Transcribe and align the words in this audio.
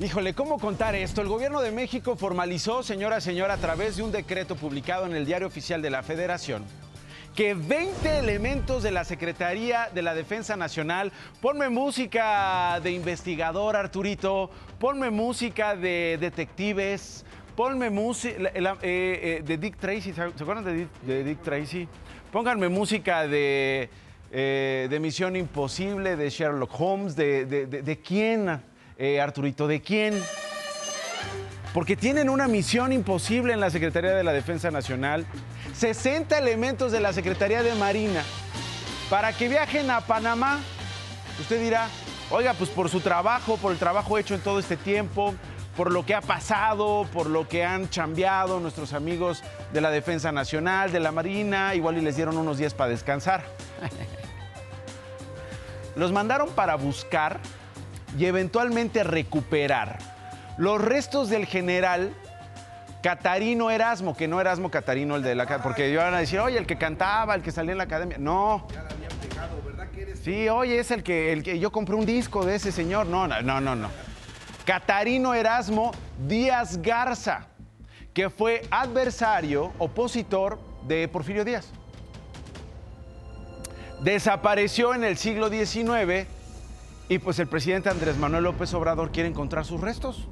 Híjole, 0.00 0.32
¿cómo 0.32 0.60
contar 0.60 0.94
esto? 0.94 1.22
El 1.22 1.28
gobierno 1.28 1.60
de 1.60 1.72
México 1.72 2.14
formalizó, 2.14 2.84
señora, 2.84 3.20
señora, 3.20 3.54
a 3.54 3.56
través 3.56 3.96
de 3.96 4.04
un 4.04 4.12
decreto 4.12 4.54
publicado 4.54 5.06
en 5.06 5.16
el 5.16 5.26
Diario 5.26 5.48
Oficial 5.48 5.82
de 5.82 5.90
la 5.90 6.04
Federación, 6.04 6.62
que 7.34 7.54
20 7.54 8.20
elementos 8.20 8.84
de 8.84 8.92
la 8.92 9.02
Secretaría 9.02 9.88
de 9.92 10.02
la 10.02 10.14
Defensa 10.14 10.56
Nacional, 10.56 11.10
ponme 11.40 11.68
música 11.68 12.78
de 12.80 12.92
investigador, 12.92 13.74
Arturito, 13.74 14.50
ponme 14.78 15.10
música 15.10 15.74
de 15.74 16.16
detectives, 16.20 17.24
ponme 17.56 17.90
música 17.90 18.52
eh, 18.54 18.78
eh, 18.82 19.42
de 19.44 19.58
Dick 19.58 19.78
Tracy, 19.78 20.12
¿se 20.12 20.22
acuerdan 20.22 20.88
de 21.02 21.24
Dick, 21.24 21.42
Tracy? 21.42 21.88
Pónganme 22.30 22.68
música 22.68 23.26
de, 23.26 23.90
eh, 24.30 24.86
de 24.88 25.00
Misión 25.00 25.34
Imposible, 25.34 26.14
de 26.14 26.30
Sherlock 26.30 26.80
Holmes, 26.80 27.16
de, 27.16 27.46
de, 27.46 27.66
de 27.66 28.00
quién, 28.00 28.60
eh, 28.98 29.20
Arturito, 29.20 29.68
¿de 29.68 29.80
quién? 29.80 30.20
Porque 31.72 31.96
tienen 31.96 32.28
una 32.28 32.48
misión 32.48 32.92
imposible 32.92 33.52
en 33.52 33.60
la 33.60 33.70
Secretaría 33.70 34.10
de 34.10 34.24
la 34.24 34.32
Defensa 34.32 34.72
Nacional, 34.72 35.24
60 35.74 36.36
elementos 36.36 36.90
de 36.90 36.98
la 36.98 37.12
Secretaría 37.12 37.62
de 37.62 37.74
Marina, 37.76 38.24
para 39.08 39.32
que 39.32 39.48
viajen 39.48 39.88
a 39.90 40.00
Panamá. 40.00 40.58
Usted 41.40 41.62
dirá, 41.62 41.86
oiga, 42.30 42.54
pues 42.54 42.70
por 42.70 42.88
su 42.88 43.00
trabajo, 43.00 43.56
por 43.56 43.70
el 43.70 43.78
trabajo 43.78 44.18
hecho 44.18 44.34
en 44.34 44.40
todo 44.40 44.58
este 44.58 44.76
tiempo, 44.76 45.32
por 45.76 45.92
lo 45.92 46.04
que 46.04 46.16
ha 46.16 46.20
pasado, 46.20 47.06
por 47.12 47.30
lo 47.30 47.46
que 47.46 47.64
han 47.64 47.88
chambeado 47.90 48.58
nuestros 48.58 48.92
amigos 48.92 49.44
de 49.72 49.80
la 49.80 49.92
Defensa 49.92 50.32
Nacional, 50.32 50.90
de 50.90 50.98
la 50.98 51.12
Marina, 51.12 51.76
igual 51.76 51.98
y 51.98 52.00
les 52.00 52.16
dieron 52.16 52.36
unos 52.36 52.58
días 52.58 52.74
para 52.74 52.90
descansar. 52.90 53.44
Los 55.94 56.10
mandaron 56.10 56.48
para 56.50 56.74
buscar 56.74 57.38
y 58.16 58.26
eventualmente 58.26 59.04
recuperar 59.04 59.98
los 60.56 60.80
restos 60.80 61.28
del 61.28 61.46
general 61.46 62.12
Catarino 63.02 63.70
Erasmo, 63.70 64.16
que 64.16 64.26
no 64.26 64.40
Erasmo 64.40 64.70
Catarino 64.70 65.16
el 65.16 65.22
de 65.22 65.34
la 65.34 65.46
porque 65.62 65.88
iban 65.88 66.14
a 66.14 66.18
decir, 66.18 66.40
oye, 66.40 66.58
el 66.58 66.66
que 66.66 66.76
cantaba, 66.76 67.34
el 67.34 67.42
que 67.42 67.52
salía 67.52 67.72
en 67.72 67.78
la 67.78 67.84
academia. 67.84 68.18
No. 68.18 68.66
Sí, 70.22 70.48
oye, 70.48 70.80
es 70.80 70.90
el 70.90 71.02
que, 71.02 71.32
el 71.32 71.42
que 71.42 71.58
yo 71.58 71.70
compré 71.70 71.94
un 71.94 72.04
disco 72.04 72.44
de 72.44 72.56
ese 72.56 72.72
señor. 72.72 73.06
No, 73.06 73.28
no, 73.28 73.40
no, 73.40 73.60
no, 73.60 73.76
no. 73.76 73.88
Catarino 74.64 75.32
Erasmo 75.32 75.92
Díaz 76.26 76.82
Garza, 76.82 77.46
que 78.12 78.28
fue 78.28 78.62
adversario, 78.70 79.72
opositor 79.78 80.58
de 80.86 81.06
Porfirio 81.08 81.44
Díaz. 81.44 81.70
Desapareció 84.02 84.94
en 84.94 85.04
el 85.04 85.16
siglo 85.16 85.48
XIX 85.48 86.26
y 87.08 87.18
pues 87.18 87.38
el 87.38 87.46
presidente 87.46 87.88
Andrés 87.88 88.18
Manuel 88.18 88.44
López 88.44 88.72
Obrador 88.74 89.10
quiere 89.10 89.28
encontrar 89.28 89.64
sus 89.64 89.80
restos. 89.80 90.28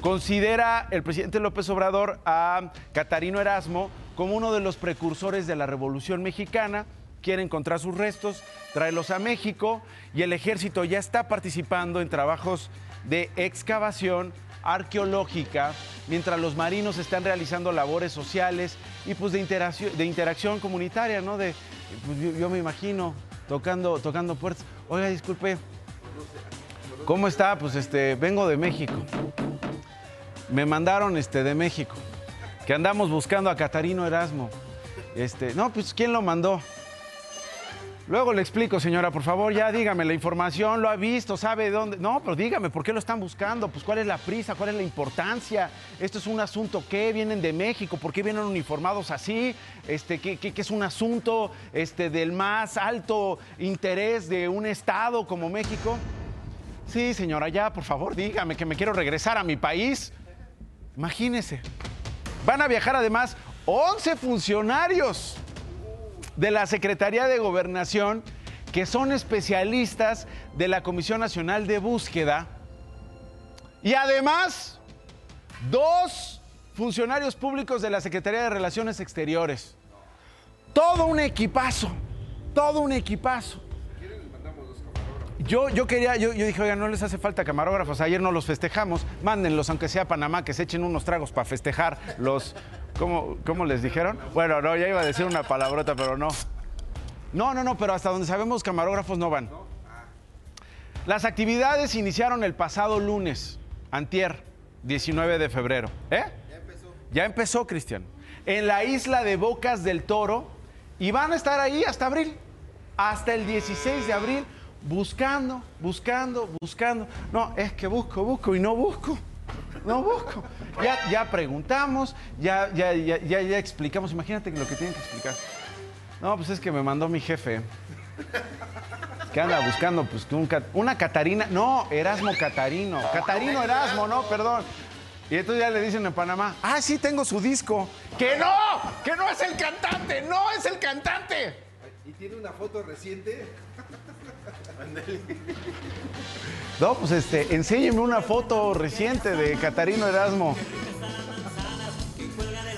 Considera 0.00 0.88
el 0.90 1.02
presidente 1.02 1.38
López 1.38 1.68
Obrador 1.68 2.20
a 2.24 2.72
Catarino 2.92 3.40
Erasmo 3.40 3.90
como 4.16 4.34
uno 4.34 4.52
de 4.52 4.60
los 4.60 4.76
precursores 4.76 5.46
de 5.46 5.54
la 5.54 5.66
Revolución 5.66 6.22
Mexicana. 6.22 6.86
Quiere 7.20 7.42
encontrar 7.42 7.78
sus 7.78 7.96
restos, 7.96 8.42
tráelos 8.72 9.10
a 9.10 9.18
México 9.18 9.82
y 10.12 10.22
el 10.22 10.32
ejército 10.32 10.82
ya 10.84 10.98
está 10.98 11.28
participando 11.28 12.00
en 12.00 12.08
trabajos 12.08 12.70
de 13.04 13.30
excavación 13.36 14.32
arqueológica, 14.64 15.72
mientras 16.08 16.40
los 16.40 16.56
marinos 16.56 16.98
están 16.98 17.24
realizando 17.24 17.70
labores 17.70 18.12
sociales 18.12 18.76
y 19.06 19.14
pues 19.14 19.32
de 19.32 19.40
interacción, 19.40 19.96
de 19.96 20.04
interacción 20.04 20.60
comunitaria, 20.60 21.20
¿no? 21.20 21.36
De, 21.36 21.54
pues, 22.06 22.18
yo, 22.18 22.30
yo 22.38 22.48
me 22.48 22.58
imagino 22.58 23.14
tocando, 23.48 23.98
tocando 23.98 24.34
puertas. 24.34 24.64
Oiga, 24.88 25.08
disculpe, 25.08 25.58
¿cómo 27.04 27.28
está? 27.28 27.58
Pues 27.58 27.74
este, 27.74 28.14
vengo 28.14 28.48
de 28.48 28.56
México. 28.56 28.94
Me 30.48 30.66
mandaron 30.66 31.16
este, 31.16 31.42
de 31.42 31.54
México, 31.54 31.94
que 32.66 32.74
andamos 32.74 33.10
buscando 33.10 33.48
a 33.48 33.56
Catarino 33.56 34.06
Erasmo. 34.06 34.50
Este, 35.14 35.54
no, 35.54 35.72
pues 35.72 35.94
¿quién 35.94 36.12
lo 36.12 36.22
mandó? 36.22 36.60
Luego 38.12 38.34
le 38.34 38.42
explico, 38.42 38.78
señora, 38.78 39.10
por 39.10 39.22
favor, 39.22 39.54
ya 39.54 39.72
dígame 39.72 40.04
la 40.04 40.12
información, 40.12 40.82
lo 40.82 40.90
ha 40.90 40.96
visto, 40.96 41.38
sabe 41.38 41.70
dónde. 41.70 41.96
No, 41.96 42.20
pero 42.20 42.36
dígame, 42.36 42.68
¿por 42.68 42.84
qué 42.84 42.92
lo 42.92 42.98
están 42.98 43.18
buscando? 43.18 43.68
Pues 43.68 43.82
cuál 43.82 43.96
es 43.96 44.06
la 44.06 44.18
prisa, 44.18 44.54
cuál 44.54 44.68
es 44.68 44.74
la 44.74 44.82
importancia. 44.82 45.70
Esto 45.98 46.18
es 46.18 46.26
un 46.26 46.38
asunto 46.38 46.84
que 46.86 47.10
vienen 47.14 47.40
de 47.40 47.54
México, 47.54 47.96
¿por 47.96 48.12
qué 48.12 48.22
vienen 48.22 48.44
uniformados 48.44 49.10
así? 49.10 49.56
Este, 49.88 50.20
es 50.54 50.70
un 50.70 50.82
asunto 50.82 51.52
este, 51.72 52.10
del 52.10 52.32
más 52.32 52.76
alto 52.76 53.38
interés 53.58 54.28
de 54.28 54.46
un 54.46 54.66
estado 54.66 55.26
como 55.26 55.48
México. 55.48 55.96
Sí, 56.86 57.14
señora, 57.14 57.48
ya, 57.48 57.72
por 57.72 57.84
favor, 57.84 58.14
dígame 58.14 58.56
que 58.56 58.66
me 58.66 58.76
quiero 58.76 58.92
regresar 58.92 59.38
a 59.38 59.42
mi 59.42 59.56
país. 59.56 60.12
Imagínese. 60.98 61.62
Van 62.44 62.60
a 62.60 62.68
viajar 62.68 62.94
además 62.94 63.38
11 63.64 64.16
funcionarios 64.16 65.38
de 66.36 66.50
la 66.50 66.66
Secretaría 66.66 67.26
de 67.26 67.38
Gobernación 67.38 68.22
que 68.72 68.86
son 68.86 69.12
especialistas 69.12 70.26
de 70.56 70.66
la 70.66 70.82
Comisión 70.82 71.20
Nacional 71.20 71.66
de 71.66 71.78
Búsqueda. 71.78 72.46
Y 73.82 73.94
además, 73.94 74.80
dos 75.70 76.40
funcionarios 76.74 77.36
públicos 77.36 77.82
de 77.82 77.90
la 77.90 78.00
Secretaría 78.00 78.42
de 78.44 78.50
Relaciones 78.50 78.98
Exteriores. 78.98 79.76
Todo 80.72 81.04
un 81.04 81.20
equipazo, 81.20 81.90
todo 82.54 82.80
un 82.80 82.92
equipazo. 82.92 83.62
Yo, 85.40 85.68
yo 85.68 85.86
quería, 85.86 86.16
yo, 86.16 86.32
yo 86.32 86.46
dije, 86.46 86.62
oiga, 86.62 86.76
no 86.76 86.86
les 86.88 87.02
hace 87.02 87.18
falta 87.18 87.44
camarógrafos, 87.44 88.00
ayer 88.00 88.20
no 88.20 88.30
los 88.30 88.46
festejamos, 88.46 89.04
mándenlos, 89.24 89.68
aunque 89.70 89.88
sea 89.88 90.02
a 90.02 90.08
Panamá, 90.08 90.44
que 90.44 90.54
se 90.54 90.62
echen 90.62 90.84
unos 90.84 91.04
tragos 91.04 91.32
para 91.32 91.44
festejar 91.44 91.98
los, 92.18 92.54
¿cómo, 92.98 93.36
¿cómo 93.44 93.64
les 93.64 93.82
dijeron? 93.82 94.18
Bueno, 94.34 94.60
no, 94.60 94.76
ya 94.76 94.88
iba 94.88 95.00
a 95.00 95.04
decir 95.04 95.26
una 95.26 95.42
palabrota, 95.42 95.94
pero 95.94 96.16
no. 96.16 96.28
No, 97.32 97.54
no, 97.54 97.64
no, 97.64 97.76
pero 97.76 97.94
hasta 97.94 98.10
donde 98.10 98.26
sabemos 98.26 98.62
camarógrafos 98.62 99.18
no 99.18 99.30
van. 99.30 99.48
Las 101.06 101.24
actividades 101.24 101.94
iniciaron 101.94 102.44
el 102.44 102.54
pasado 102.54 103.00
lunes, 103.00 103.58
antier, 103.90 104.44
19 104.82 105.38
de 105.38 105.48
febrero. 105.48 105.88
¿Eh? 106.10 106.24
Ya 106.48 106.56
empezó. 106.56 106.94
Ya 107.10 107.24
empezó, 107.24 107.66
Cristian. 107.66 108.04
En 108.46 108.66
la 108.66 108.84
isla 108.84 109.24
de 109.24 109.36
Bocas 109.36 109.82
del 109.82 110.04
Toro 110.04 110.48
y 110.98 111.10
van 111.10 111.32
a 111.32 111.36
estar 111.36 111.58
ahí 111.58 111.84
hasta 111.84 112.06
abril, 112.06 112.36
hasta 112.96 113.34
el 113.34 113.46
16 113.46 114.06
de 114.06 114.12
abril 114.12 114.44
buscando, 114.82 115.62
buscando, 115.80 116.48
buscando. 116.60 117.06
No, 117.32 117.52
es 117.56 117.72
que 117.72 117.86
busco, 117.86 118.24
busco 118.24 118.54
y 118.54 118.60
no 118.60 118.76
busco. 118.76 119.18
No 119.84 120.02
busco. 120.02 120.44
Ya, 120.82 120.98
ya 121.10 121.30
preguntamos, 121.30 122.14
ya, 122.38 122.70
ya, 122.72 122.92
ya, 122.92 123.18
ya, 123.18 123.40
ya 123.42 123.58
explicamos. 123.58 124.12
Imagínate 124.12 124.50
lo 124.50 124.66
que 124.66 124.76
tienen 124.76 124.94
que 124.94 125.00
explicar. 125.00 125.34
No, 126.20 126.36
pues 126.36 126.50
es 126.50 126.60
que 126.60 126.70
me 126.70 126.82
mandó 126.82 127.08
mi 127.08 127.20
jefe. 127.20 127.62
Que 129.32 129.40
anda 129.40 129.60
buscando, 129.66 130.04
pues, 130.04 130.26
una 130.74 130.96
Catarina. 130.96 131.46
No, 131.50 131.88
Erasmo 131.90 132.32
Catarino. 132.38 133.00
Catarino 133.12 133.62
Erasmo, 133.62 134.06
no, 134.06 134.22
perdón. 134.24 134.62
Y 135.30 135.36
entonces 135.36 135.64
ya 135.64 135.70
le 135.70 135.80
dicen 135.80 136.04
en 136.04 136.12
Panamá, 136.12 136.56
ah, 136.62 136.82
sí, 136.82 136.98
tengo 136.98 137.24
su 137.24 137.40
disco. 137.40 137.88
¡Que 138.18 138.36
no! 138.36 138.52
¡Que 139.02 139.16
no 139.16 139.28
es 139.30 139.40
el 139.40 139.56
cantante! 139.56 140.20
¡No 140.22 140.50
es 140.50 140.66
el 140.66 140.78
cantante! 140.78 141.56
Y 142.04 142.12
tiene 142.12 142.36
una 142.36 142.52
foto 142.52 142.82
reciente. 142.82 143.46
No, 146.80 146.94
pues 146.94 147.12
este, 147.12 147.54
enséñeme 147.54 148.00
una 148.00 148.22
foto 148.22 148.74
reciente 148.74 149.36
de 149.36 149.56
Catarino 149.56 150.06
Erasmo. 150.06 150.56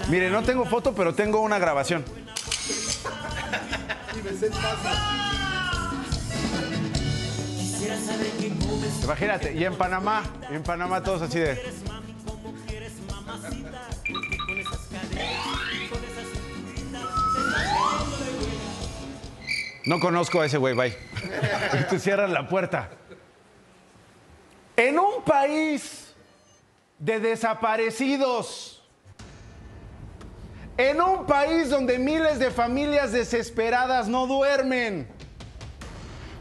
Mire, 0.08 0.28
no 0.30 0.42
tengo 0.42 0.66
foto, 0.66 0.94
pero 0.94 1.14
tengo 1.14 1.40
una 1.40 1.58
grabación. 1.58 2.04
Imagínate, 9.02 9.54
y 9.54 9.64
en 9.64 9.76
Panamá, 9.76 10.22
en 10.50 10.62
Panamá 10.62 11.02
todos 11.02 11.22
así 11.22 11.38
de. 11.38 11.62
No 19.84 20.00
conozco 20.00 20.40
a 20.40 20.46
ese 20.46 20.58
güey, 20.58 20.74
bye. 20.74 20.96
Te 21.90 21.98
cierran 21.98 22.32
la 22.32 22.48
puerta. 22.48 22.90
En 24.76 24.98
un 24.98 25.22
país 25.24 26.14
de 26.98 27.20
desaparecidos, 27.20 28.82
en 30.76 31.00
un 31.00 31.26
país 31.26 31.70
donde 31.70 31.98
miles 31.98 32.38
de 32.38 32.50
familias 32.50 33.12
desesperadas 33.12 34.08
no 34.08 34.26
duermen, 34.26 35.06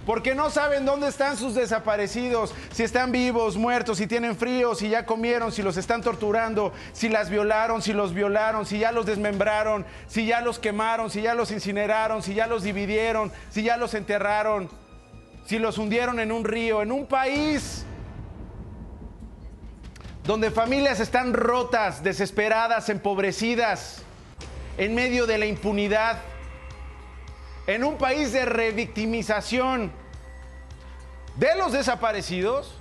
porque 0.06 0.36
no 0.36 0.50
saben 0.50 0.86
dónde 0.86 1.08
están 1.08 1.38
sus 1.38 1.56
desaparecidos, 1.56 2.54
si 2.72 2.84
están 2.84 3.12
vivos, 3.12 3.56
muertos, 3.56 3.98
si 3.98 4.08
tienen 4.08 4.36
frío, 4.36 4.76
si 4.76 4.90
ya 4.90 5.06
comieron, 5.06 5.52
si 5.52 5.62
los 5.62 5.78
están 5.78 6.02
torturando, 6.02 6.74
si 6.92 7.10
las 7.10 7.30
violaron, 7.30 7.82
si 7.82 7.94
los 7.94 8.14
violaron, 8.14 8.66
si 8.66 8.80
ya 8.80 8.92
los 8.92 9.06
desmembraron, 9.06 9.86
si 10.08 10.26
ya 10.26 10.42
los 10.42 10.60
quemaron, 10.60 11.10
si 11.10 11.22
ya 11.22 11.34
los 11.34 11.52
incineraron, 11.52 12.22
si 12.22 12.34
ya 12.34 12.48
los 12.48 12.64
dividieron, 12.64 13.32
si 13.50 13.64
ya 13.64 13.78
los 13.78 13.94
enterraron, 13.94 14.70
si 15.46 15.60
los 15.60 15.78
hundieron 15.78 16.20
en 16.20 16.32
un 16.32 16.44
río, 16.44 16.82
en 16.82 16.92
un 16.92 17.06
país 17.06 17.86
donde 20.26 20.52
familias 20.52 21.00
están 21.00 21.34
rotas, 21.34 22.02
desesperadas, 22.04 22.90
empobrecidas, 22.90 24.04
en 24.78 24.96
medio 24.96 25.28
de 25.28 25.38
la 25.38 25.46
impunidad, 25.46 26.18
en 27.68 27.84
un 27.84 27.98
país 27.98 28.32
de 28.34 28.46
revictimización 28.46 29.92
de 31.38 31.56
los 31.56 31.72
desaparecidos 31.72 32.76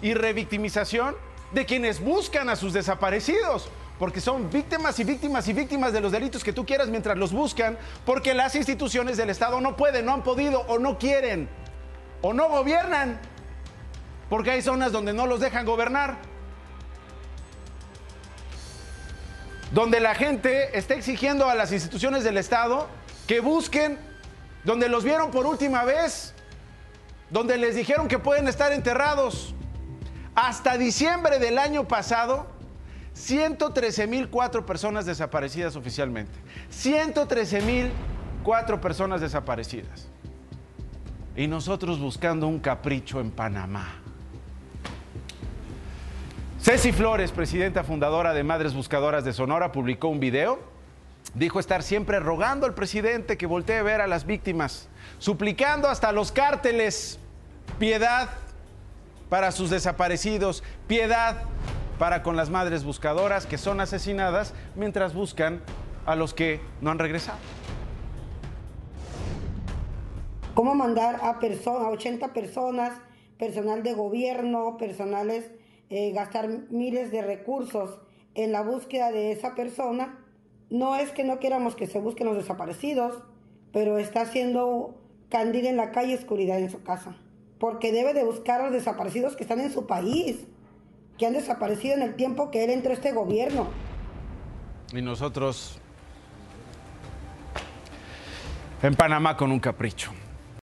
y 0.00 0.14
revictimización 0.14 1.16
de 1.52 1.66
quienes 1.66 2.00
buscan 2.00 2.48
a 2.48 2.56
sus 2.56 2.72
desaparecidos, 2.72 3.70
porque 3.98 4.20
son 4.20 4.50
víctimas 4.50 4.98
y 4.98 5.04
víctimas 5.04 5.48
y 5.48 5.52
víctimas 5.52 5.92
de 5.92 6.00
los 6.00 6.12
delitos 6.12 6.44
que 6.44 6.52
tú 6.52 6.64
quieras 6.64 6.88
mientras 6.88 7.18
los 7.18 7.32
buscan, 7.32 7.76
porque 8.06 8.32
las 8.34 8.54
instituciones 8.54 9.16
del 9.16 9.30
Estado 9.30 9.60
no 9.60 9.76
pueden, 9.76 10.06
no 10.06 10.14
han 10.14 10.22
podido 10.22 10.60
o 10.68 10.78
no 10.78 10.98
quieren 10.98 11.48
o 12.22 12.32
no 12.32 12.48
gobiernan, 12.48 13.20
porque 14.28 14.52
hay 14.52 14.62
zonas 14.62 14.92
donde 14.92 15.12
no 15.12 15.26
los 15.26 15.40
dejan 15.40 15.66
gobernar. 15.66 16.18
Donde 19.72 20.00
la 20.00 20.14
gente 20.14 20.76
está 20.76 20.94
exigiendo 20.94 21.48
a 21.48 21.54
las 21.54 21.70
instituciones 21.72 22.24
del 22.24 22.38
Estado 22.38 22.88
que 23.26 23.40
busquen 23.40 24.09
donde 24.64 24.88
los 24.88 25.04
vieron 25.04 25.30
por 25.30 25.46
última 25.46 25.84
vez, 25.84 26.34
donde 27.30 27.56
les 27.56 27.74
dijeron 27.74 28.08
que 28.08 28.18
pueden 28.18 28.48
estar 28.48 28.72
enterrados. 28.72 29.54
Hasta 30.34 30.78
diciembre 30.78 31.38
del 31.38 31.58
año 31.58 31.88
pasado, 31.88 32.46
113.004 33.16 34.64
personas 34.64 35.06
desaparecidas 35.06 35.76
oficialmente. 35.76 36.32
113.004 36.72 38.80
personas 38.80 39.20
desaparecidas. 39.20 40.08
Y 41.36 41.46
nosotros 41.46 41.98
buscando 41.98 42.46
un 42.46 42.58
capricho 42.58 43.20
en 43.20 43.30
Panamá. 43.30 44.00
Ceci 46.60 46.92
Flores, 46.92 47.32
presidenta 47.32 47.84
fundadora 47.84 48.34
de 48.34 48.44
Madres 48.44 48.74
Buscadoras 48.74 49.24
de 49.24 49.32
Sonora, 49.32 49.72
publicó 49.72 50.08
un 50.08 50.20
video. 50.20 50.58
Dijo 51.34 51.60
estar 51.60 51.82
siempre 51.82 52.18
rogando 52.18 52.66
al 52.66 52.74
presidente 52.74 53.38
que 53.38 53.46
voltee 53.46 53.78
a 53.78 53.82
ver 53.82 54.00
a 54.00 54.06
las 54.06 54.26
víctimas, 54.26 54.88
suplicando 55.18 55.88
hasta 55.88 56.10
los 56.12 56.32
cárteles 56.32 57.18
piedad 57.78 58.28
para 59.28 59.52
sus 59.52 59.70
desaparecidos, 59.70 60.64
piedad 60.88 61.42
para 61.98 62.22
con 62.22 62.36
las 62.36 62.50
madres 62.50 62.82
buscadoras 62.82 63.46
que 63.46 63.58
son 63.58 63.80
asesinadas 63.80 64.54
mientras 64.74 65.14
buscan 65.14 65.60
a 66.04 66.16
los 66.16 66.34
que 66.34 66.60
no 66.80 66.90
han 66.90 66.98
regresado. 66.98 67.38
¿Cómo 70.54 70.74
mandar 70.74 71.20
a 71.22 71.38
personas, 71.38 71.82
a 71.82 71.90
80 71.90 72.32
personas, 72.32 72.92
personal 73.38 73.82
de 73.82 73.94
gobierno, 73.94 74.76
personales 74.76 75.52
eh, 75.90 76.12
gastar 76.12 76.48
miles 76.70 77.10
de 77.10 77.22
recursos 77.22 77.98
en 78.34 78.52
la 78.52 78.62
búsqueda 78.62 79.10
de 79.10 79.32
esa 79.32 79.54
persona, 79.54 80.19
no 80.70 80.96
es 80.96 81.10
que 81.10 81.24
no 81.24 81.38
queramos 81.38 81.74
que 81.74 81.86
se 81.86 81.98
busquen 81.98 82.26
los 82.26 82.36
desaparecidos, 82.36 83.22
pero 83.72 83.98
está 83.98 84.22
haciendo 84.22 84.94
candil 85.28 85.66
en 85.66 85.76
la 85.76 85.90
calle, 85.90 86.14
oscuridad 86.14 86.58
en 86.58 86.70
su 86.70 86.82
casa. 86.82 87.16
Porque 87.58 87.92
debe 87.92 88.14
de 88.14 88.24
buscar 88.24 88.60
a 88.60 88.64
los 88.64 88.72
desaparecidos 88.72 89.36
que 89.36 89.42
están 89.42 89.60
en 89.60 89.72
su 89.72 89.86
país, 89.86 90.46
que 91.18 91.26
han 91.26 91.34
desaparecido 91.34 91.94
en 91.94 92.02
el 92.02 92.14
tiempo 92.14 92.50
que 92.50 92.64
él 92.64 92.70
entró 92.70 92.92
a 92.92 92.94
este 92.94 93.12
gobierno. 93.12 93.68
Y 94.92 95.02
nosotros 95.02 95.80
en 98.82 98.94
Panamá 98.94 99.36
con 99.36 99.52
un 99.52 99.60
capricho. 99.60 100.12